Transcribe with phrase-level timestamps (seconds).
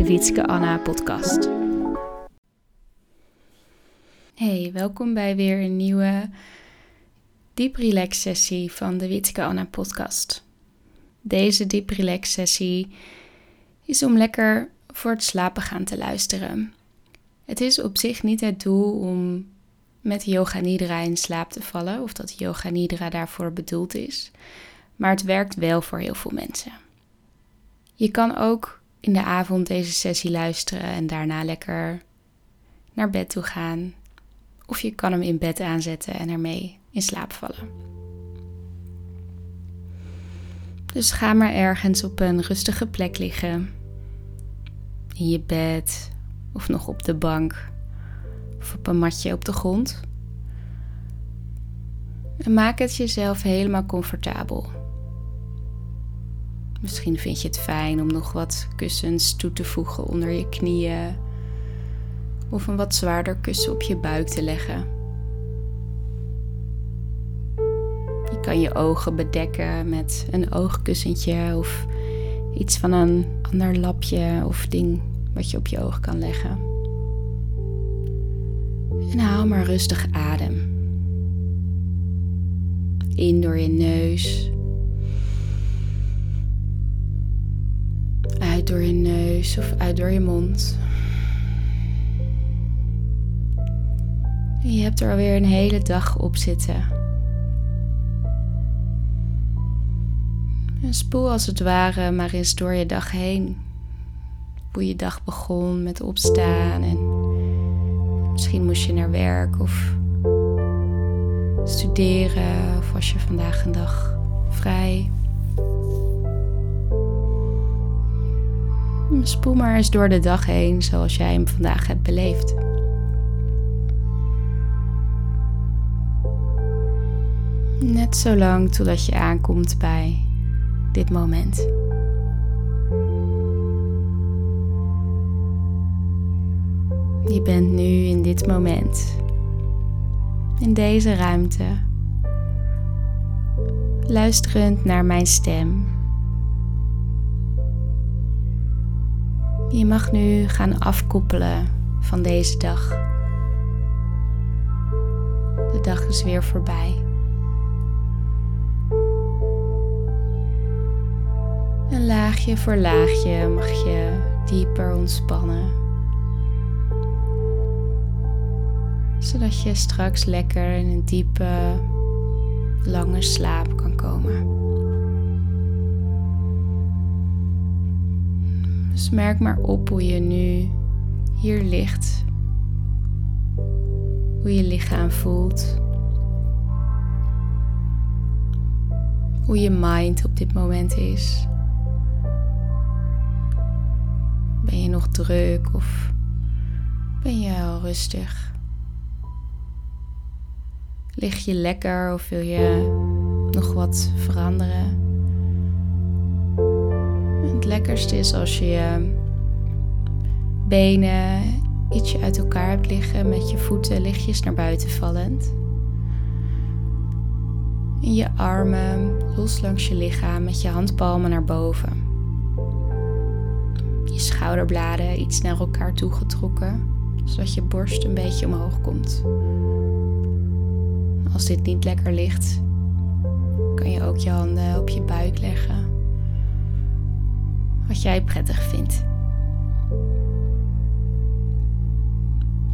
[0.00, 1.48] de Wietske Anna podcast.
[4.34, 6.30] Hey, welkom bij weer een nieuwe
[7.54, 10.44] diep relax sessie van de Wietske Anna podcast.
[11.20, 12.88] Deze diep relax sessie
[13.84, 16.72] is om lekker voor het slapen gaan te luisteren.
[17.44, 19.48] Het is op zich niet het doel om
[20.00, 24.30] met yoga nidra in slaap te vallen of dat yoga nidra daarvoor bedoeld is,
[24.96, 26.72] maar het werkt wel voor heel veel mensen.
[27.94, 32.02] Je kan ook in de avond deze sessie luisteren en daarna lekker
[32.92, 33.94] naar bed toe gaan.
[34.66, 37.88] Of je kan hem in bed aanzetten en ermee in slaap vallen.
[40.92, 43.70] Dus ga maar ergens op een rustige plek liggen.
[45.14, 46.10] In je bed
[46.52, 47.68] of nog op de bank
[48.58, 50.00] of op een matje op de grond.
[52.38, 54.79] En maak het jezelf helemaal comfortabel.
[56.80, 61.16] Misschien vind je het fijn om nog wat kussens toe te voegen onder je knieën.
[62.48, 64.84] Of een wat zwaarder kussen op je buik te leggen.
[68.30, 71.86] Je kan je ogen bedekken met een oogkussentje of
[72.54, 75.00] iets van een ander lapje of ding
[75.34, 76.58] wat je op je oog kan leggen.
[79.10, 80.78] En haal maar rustig adem.
[83.14, 84.49] In door je neus
[88.70, 90.78] door je neus of uit door je mond.
[94.62, 96.84] je hebt er alweer een hele dag op zitten.
[100.82, 103.56] En spoel als het ware maar eens door je dag heen.
[104.72, 106.98] Hoe je dag begon met opstaan en
[108.32, 109.94] misschien moest je naar werk of
[111.64, 115.10] studeren of was je vandaag een dag vrij.
[119.22, 122.54] Spoel maar eens door de dag heen zoals jij hem vandaag hebt beleefd.
[127.80, 130.24] Net zo lang totdat je aankomt bij
[130.92, 131.56] dit moment.
[137.26, 139.16] Je bent nu in dit moment,
[140.58, 141.64] in deze ruimte,
[144.06, 145.98] luisterend naar mijn stem
[149.72, 151.68] Je mag nu gaan afkoppelen
[152.00, 152.88] van deze dag.
[155.72, 157.04] De dag is weer voorbij.
[161.90, 165.64] En laagje voor laagje mag je dieper ontspannen.
[169.18, 171.80] Zodat je straks lekker in een diepe,
[172.84, 174.69] lange slaap kan komen.
[179.10, 180.68] Merk maar op hoe je nu
[181.40, 182.24] hier ligt.
[184.40, 185.78] Hoe je lichaam voelt.
[189.44, 191.46] Hoe je mind op dit moment is.
[194.64, 196.12] Ben je nog druk of
[197.22, 198.52] ben je al rustig?
[201.14, 202.82] Lig je lekker of wil je
[203.50, 205.09] nog wat veranderen?
[207.60, 209.14] Het lekkerste is als je je
[210.68, 211.42] benen
[211.90, 215.54] ietsje uit elkaar hebt liggen met je voeten lichtjes naar buiten vallend.
[218.02, 222.02] En je armen los langs je lichaam met je handpalmen naar boven.
[224.04, 226.88] Je schouderbladen iets naar elkaar toegetrokken,
[227.24, 229.24] zodat je borst een beetje omhoog komt.
[231.32, 232.60] Als dit niet lekker ligt,
[233.74, 235.89] kan je ook je handen op je buik leggen
[237.90, 239.04] wat jij prettig vindt.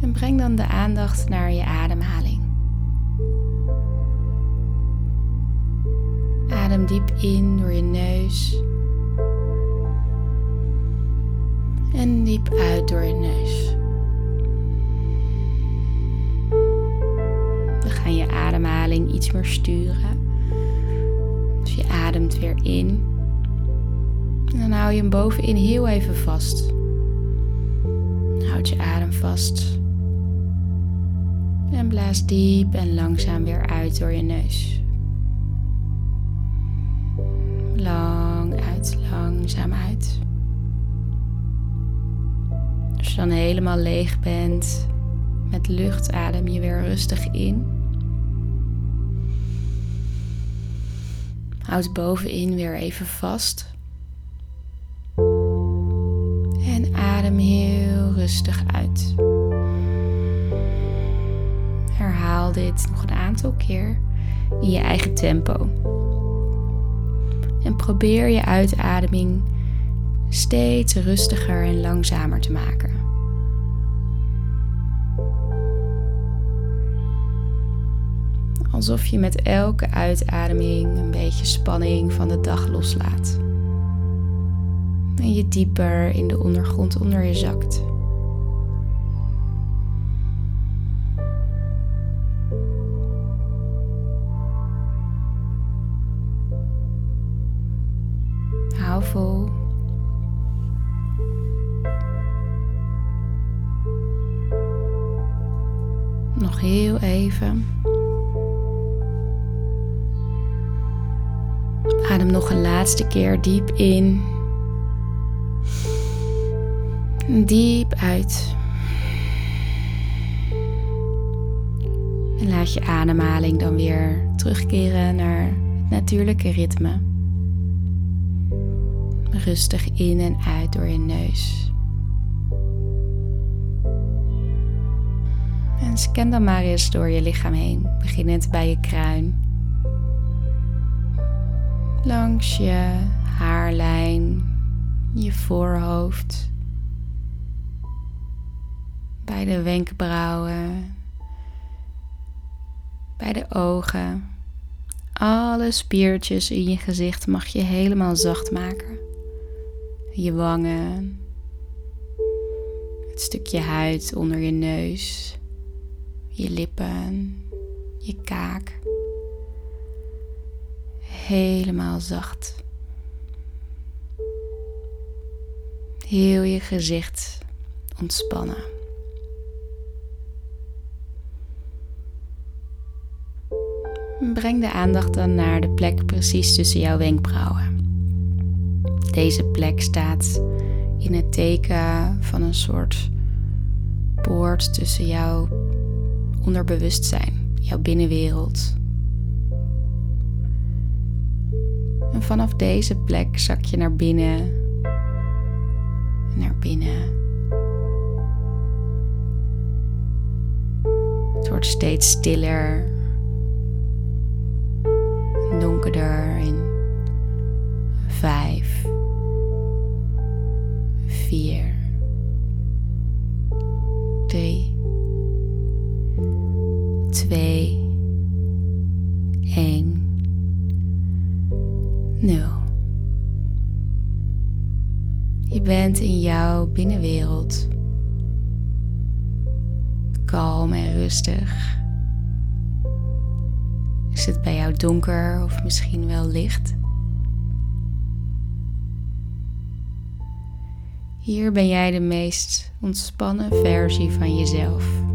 [0.01, 2.41] En breng dan de aandacht naar je ademhaling.
[6.49, 8.61] Adem diep in door je neus.
[11.93, 13.75] En diep uit door je neus.
[17.83, 20.29] We gaan je ademhaling iets meer sturen.
[21.63, 23.16] Dus je ademt weer in.
[24.53, 26.69] En dan hou je hem bovenin heel even vast.
[28.39, 29.79] hou Houd je adem vast.
[31.71, 34.81] En blaas diep en langzaam weer uit door je neus.
[37.75, 40.19] Lang uit, langzaam uit.
[42.97, 44.87] Als je dan helemaal leeg bent
[45.49, 47.65] met lucht, adem je weer rustig in.
[51.59, 53.76] Houd bovenin weer even vast.
[58.37, 59.15] Rustig uit.
[61.91, 63.99] Herhaal dit nog een aantal keer
[64.61, 65.69] in je eigen tempo.
[67.63, 69.41] En probeer je uitademing
[70.29, 72.91] steeds rustiger en langzamer te maken.
[78.71, 83.39] Alsof je met elke uitademing een beetje spanning van de dag loslaat.
[85.15, 87.81] En je dieper in de ondergrond onder je zakt.
[113.05, 114.21] Keer diep in.
[117.45, 118.55] Diep uit.
[122.39, 127.01] En laat je ademhaling dan weer terugkeren naar het natuurlijke ritme.
[129.29, 131.71] Rustig in en uit door je neus.
[135.81, 139.46] En scan dan maar eens door je lichaam heen, beginnend bij je kruin.
[142.07, 143.07] Langs je
[143.37, 144.43] haarlijn,
[145.13, 146.49] je voorhoofd,
[149.25, 150.95] bij de wenkbrauwen,
[153.17, 154.29] bij de ogen.
[155.13, 158.97] Alle spiertjes in je gezicht mag je helemaal zacht maken.
[160.11, 161.19] Je wangen,
[163.09, 165.37] het stukje huid onder je neus,
[166.27, 167.43] je lippen,
[167.97, 168.79] je kaak.
[171.27, 172.63] Helemaal zacht.
[176.07, 177.37] Heel je gezicht
[178.01, 178.63] ontspannen.
[184.33, 187.77] Breng de aandacht dan naar de plek precies tussen jouw wenkbrauwen.
[189.11, 190.41] Deze plek staat
[190.97, 193.09] in het teken van een soort
[194.21, 195.47] poort tussen jouw
[196.45, 198.75] onderbewustzijn, jouw binnenwereld.
[202.17, 204.51] En vanaf deze plek zak je naar binnen,
[206.35, 207.15] naar binnen.
[211.35, 212.87] Het wordt steeds stiller,
[215.59, 216.55] donkerder in
[218.07, 218.85] vijf,
[221.05, 221.75] vier,
[224.27, 224.75] drie,
[227.09, 227.66] twee,
[235.67, 237.67] bent in jouw binnenwereld
[240.25, 241.77] kalm en rustig.
[244.11, 246.75] Is het bij jou donker of misschien wel licht?
[251.19, 255.06] Hier ben jij de meest ontspannen versie van jezelf.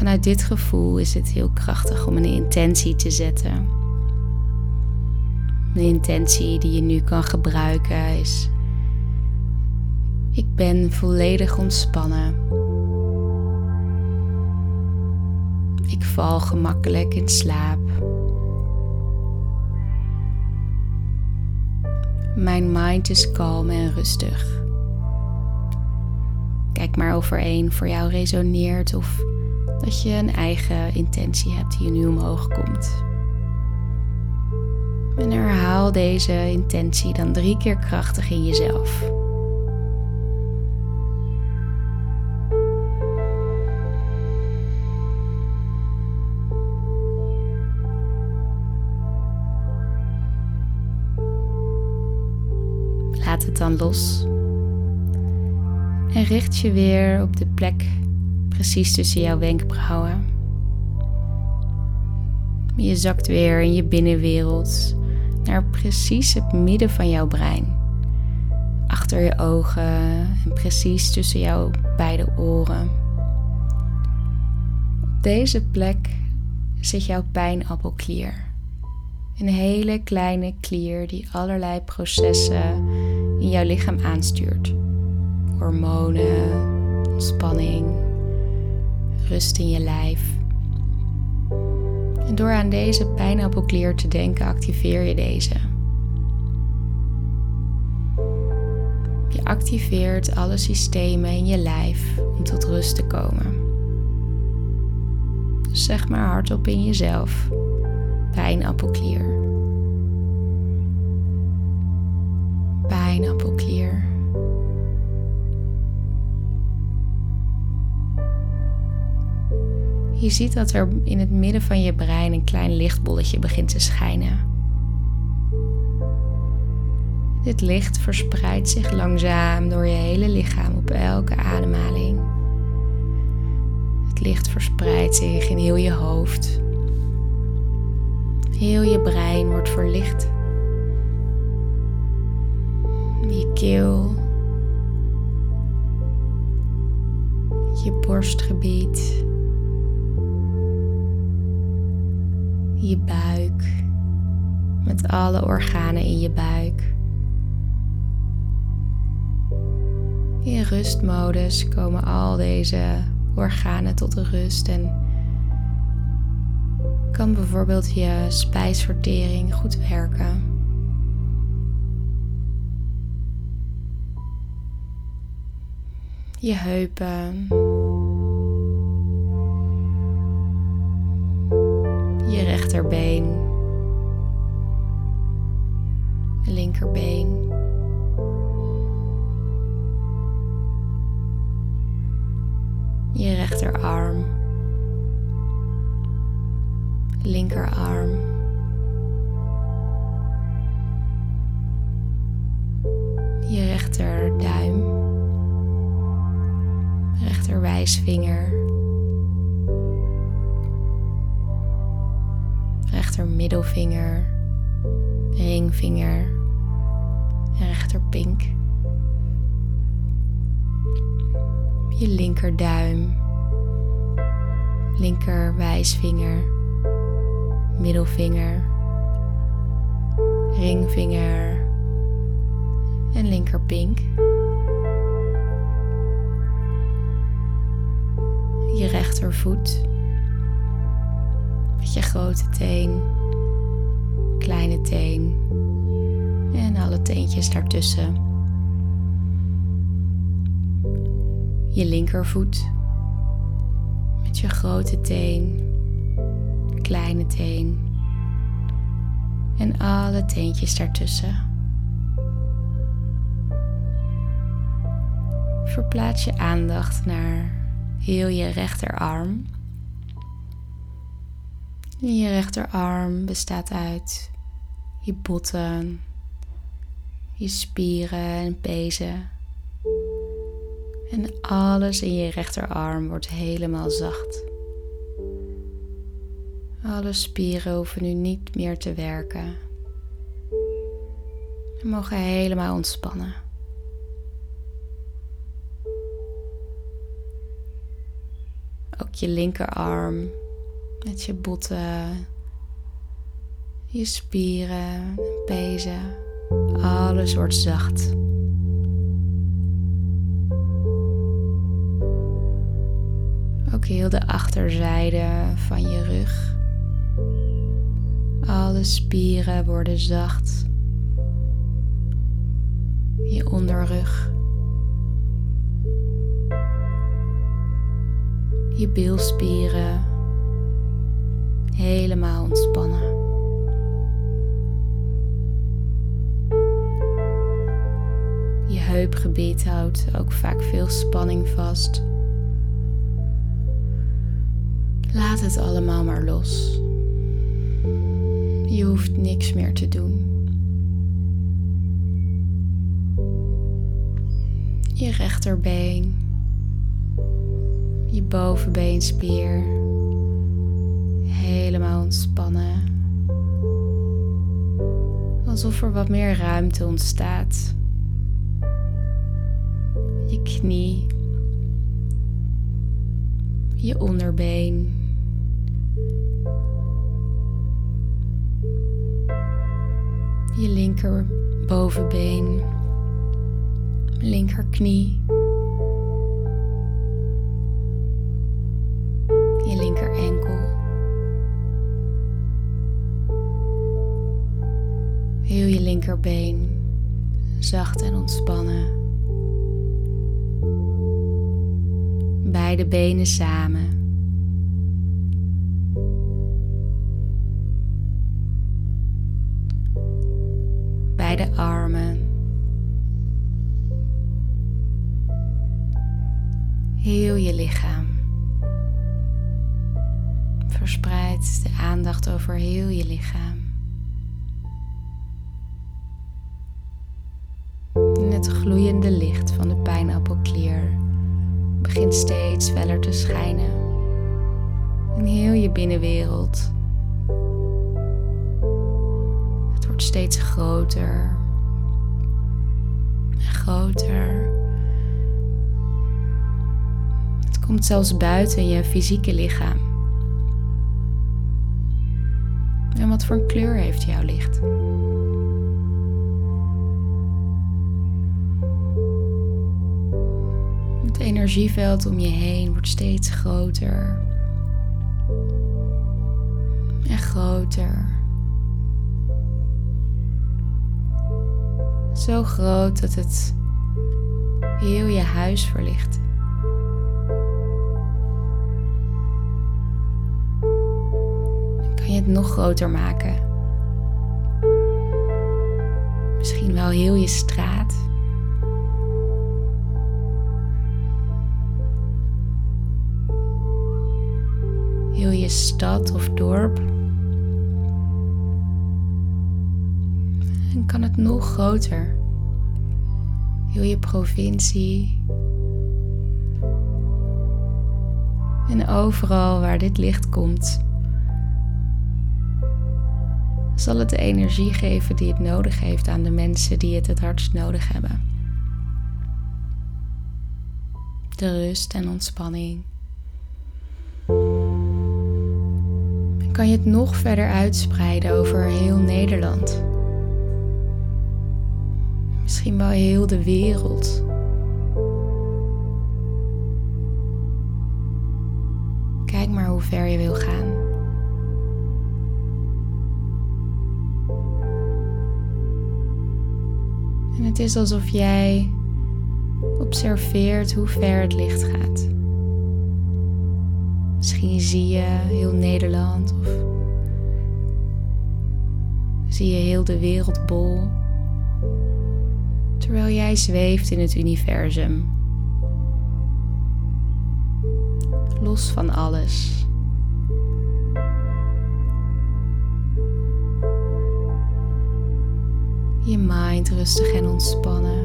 [0.00, 3.68] Vanuit dit gevoel is het heel krachtig om een intentie te zetten.
[5.74, 8.50] Een intentie die je nu kan gebruiken is:
[10.32, 12.34] Ik ben volledig ontspannen.
[15.86, 17.80] Ik val gemakkelijk in slaap.
[22.36, 24.62] Mijn mind is kalm en rustig.
[26.72, 29.22] Kijk maar of er één voor jou resoneert of
[29.80, 33.04] dat je een eigen intentie hebt die nu omhoog komt.
[35.16, 39.10] En herhaal deze intentie dan drie keer krachtig in jezelf.
[53.24, 54.24] Laat het dan los.
[56.14, 57.84] En richt je weer op de plek
[58.60, 60.24] precies tussen jouw wenkbrauwen.
[62.76, 64.96] Je zakt weer in je binnenwereld
[65.44, 67.78] naar precies het midden van jouw brein.
[68.86, 69.82] Achter je ogen
[70.44, 72.90] en precies tussen jouw beide oren.
[75.02, 76.08] Op deze plek
[76.80, 78.34] zit jouw pijnappelklier.
[79.38, 82.88] Een hele kleine klier die allerlei processen
[83.38, 84.74] in jouw lichaam aanstuurt.
[85.58, 86.68] Hormonen,
[87.08, 88.08] ontspanning,
[89.30, 90.22] rust in je lijf.
[92.26, 95.54] En door aan deze pijnappelklier te denken, activeer je deze.
[99.28, 103.58] Je activeert alle systemen in je lijf om tot rust te komen.
[105.68, 107.48] Dus zeg maar hardop in jezelf:
[108.30, 109.39] pijnappelklier.
[120.20, 123.80] Je ziet dat er in het midden van je brein een klein lichtbolletje begint te
[123.80, 124.38] schijnen.
[127.42, 132.20] Dit licht verspreidt zich langzaam door je hele lichaam op elke ademhaling.
[134.08, 136.60] Het licht verspreidt zich in heel je hoofd.
[138.58, 140.28] Heel je brein wordt verlicht.
[143.28, 144.14] Je keel.
[147.84, 149.28] Je borstgebied.
[152.88, 153.84] Je buik,
[154.84, 156.94] met alle organen in je buik.
[160.42, 165.08] In rustmodus komen al deze organen tot rust en
[167.12, 170.42] kan bijvoorbeeld je spijsvertering goed werken.
[176.38, 177.46] Je heupen,
[182.80, 183.24] rechterbeen,
[186.44, 187.48] linkerbeen.
[193.12, 194.24] Je rechterarm,
[197.22, 198.10] linkerarm.
[203.48, 204.82] Je rechterduim,
[207.22, 208.49] rechterwijsvinger.
[217.58, 218.42] Rechterpink.
[221.98, 223.14] Je linkerduim,
[224.98, 226.44] linker wijsvinger,
[227.78, 228.64] middelvinger,
[230.52, 231.68] ringvinger.
[233.14, 233.98] En linkerpink.
[238.76, 239.84] Je rechtervoet.
[241.78, 243.02] Met je grote teen,
[244.38, 245.34] kleine teen
[246.54, 248.14] en alle teentjes daartussen.
[251.68, 252.70] Je linkervoet.
[254.22, 255.60] Met je grote teen,
[256.82, 257.78] kleine teen.
[259.58, 261.48] En alle teentjes daartussen.
[265.64, 267.52] Verplaats je aandacht naar
[267.98, 269.46] heel je rechterarm.
[271.98, 274.30] Je rechterarm bestaat uit
[275.00, 276.00] je botten,
[277.40, 279.30] je spieren en pezen.
[281.10, 284.44] En alles in je rechterarm wordt helemaal zacht.
[286.84, 289.56] Alle spieren hoeven nu niet meer te werken.
[291.78, 293.34] Ze mogen helemaal ontspannen.
[299.02, 300.30] Ook je linkerarm
[301.04, 302.26] met je botten,
[303.86, 305.14] je spieren,
[305.46, 306.28] pezen.
[306.82, 308.14] Alles wordt zacht.
[313.74, 316.56] Ook heel de achterzijde van je rug.
[318.46, 320.64] Alle spieren worden zacht.
[323.24, 324.32] Je onderrug.
[328.76, 330.00] Je bilspieren
[331.74, 333.19] helemaal ontspannen.
[338.90, 342.02] Heupgebied houdt ook vaak veel spanning vast.
[345.12, 346.80] Laat het allemaal maar los.
[348.66, 350.28] Je hoeft niks meer te doen.
[354.94, 356.14] Je rechterbeen,
[358.10, 359.62] je bovenbeenspier
[361.26, 362.82] helemaal ontspannen.
[365.46, 367.74] Alsof er wat meer ruimte ontstaat.
[370.30, 371.06] Je knie,
[373.74, 374.94] je onderbeen.
[380.56, 381.26] Je linker
[381.66, 382.62] bovenbeen,
[384.18, 385.22] linkerknie.
[389.66, 390.58] Je linker enkel.
[395.42, 396.68] Heel je linkerbeen
[397.58, 398.99] zacht en ontspannen.
[402.70, 403.98] Beide benen samen.
[411.16, 412.18] beide armen.
[416.96, 418.06] Heel je lichaam.
[420.66, 423.58] Verspreid de aandacht over heel je lichaam.
[427.94, 431.09] En het gloeiende licht van de pijnappelklier
[431.94, 433.70] begint steeds feller te schijnen
[435.16, 436.72] in heel je binnenwereld.
[440.02, 441.36] steeds groter
[443.30, 444.50] en groter.
[447.44, 449.78] Het komt zelfs buiten je fysieke lichaam.
[452.98, 454.60] En wat voor kleur heeft jouw licht?
[461.20, 464.20] Energieveld om je heen wordt steeds groter
[467.08, 468.18] en groter.
[472.12, 473.54] Zo groot dat het
[474.78, 476.20] heel je huis verlicht.
[481.80, 483.48] Dan kan je het nog groter maken.
[486.38, 488.09] Misschien wel heel je straat.
[495.50, 496.78] Stad of dorp.
[500.74, 502.16] En kan het nog groter.
[503.66, 505.22] Heel je provincie.
[508.68, 510.84] En overal waar dit licht komt,
[513.74, 517.20] zal het de energie geven die het nodig heeft aan de mensen die het het
[517.20, 518.28] hardst nodig hebben.
[521.36, 522.82] De rust en ontspanning.
[526.60, 529.84] Kan je het nog verder uitspreiden over heel Nederland
[532.42, 534.24] misschien wel heel de wereld.
[539.24, 540.72] Kijk maar hoe ver je wil gaan.
[547.36, 548.70] En het is alsof jij
[549.78, 552.19] observeert hoe ver het licht gaat.
[554.40, 555.02] Misschien zie je
[555.34, 556.48] heel Nederland of
[559.28, 560.88] zie je heel de wereldbol
[562.78, 565.12] terwijl jij zweeft in het universum.
[568.40, 569.66] Los van alles.
[576.04, 578.04] Je mind rustig en ontspannen.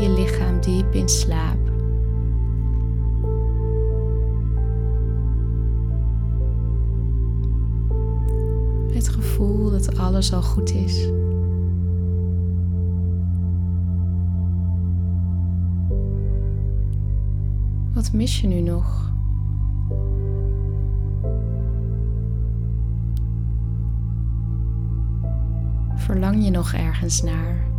[0.00, 1.77] Je lichaam diep in slaap.
[10.08, 11.06] Alles al goed is.
[17.94, 19.12] Wat mis je nu nog?
[25.94, 27.77] Verlang je nog ergens naar?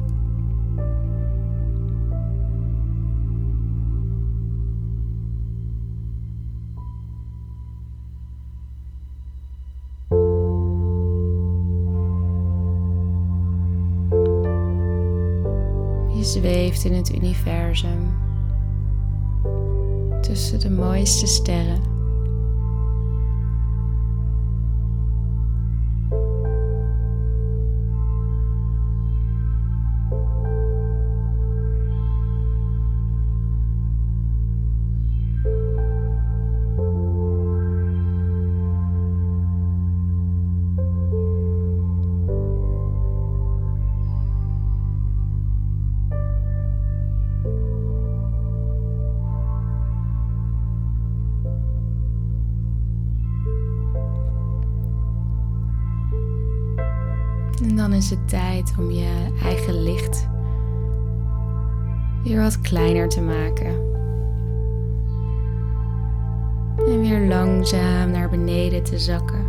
[16.23, 18.13] Zweeft in het universum
[20.21, 21.98] tussen de mooiste sterren.
[57.67, 60.27] Dan is het tijd om je eigen licht
[62.23, 63.87] weer wat kleiner te maken.
[66.77, 69.47] En weer langzaam naar beneden te zakken.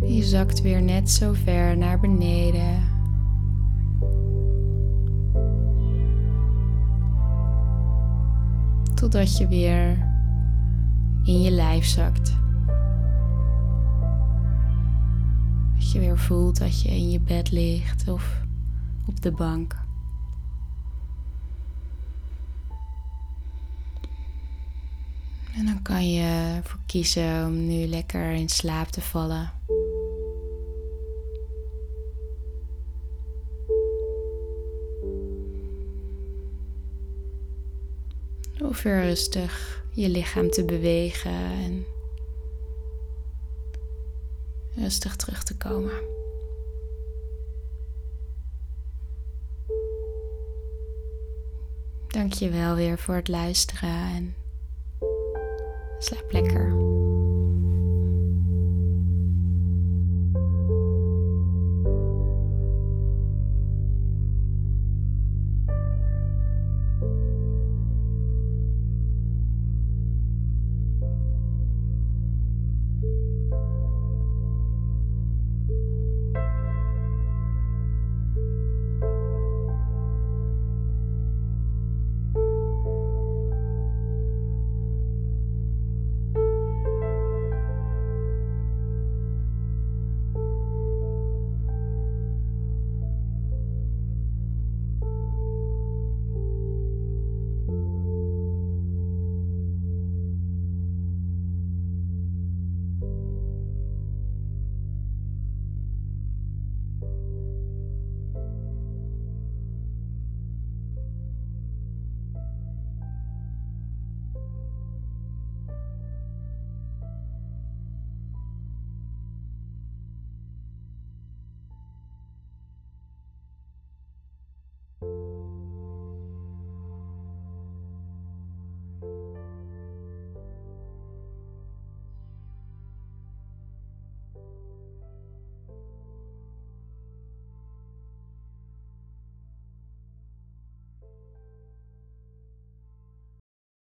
[0.00, 2.95] Je zakt weer net zo ver naar beneden.
[9.06, 9.98] Totdat je weer
[11.24, 12.36] in je lijf zakt.
[15.74, 18.40] Dat je weer voelt dat je in je bed ligt of
[19.06, 19.76] op de bank.
[25.54, 29.55] En dan kan je ervoor kiezen om nu lekker in slaap te vallen.
[38.76, 41.86] Of weer rustig je lichaam te bewegen en
[44.74, 45.94] rustig terug te komen.
[52.08, 54.34] Dank je wel weer voor het luisteren en
[55.98, 56.74] slaap lekker.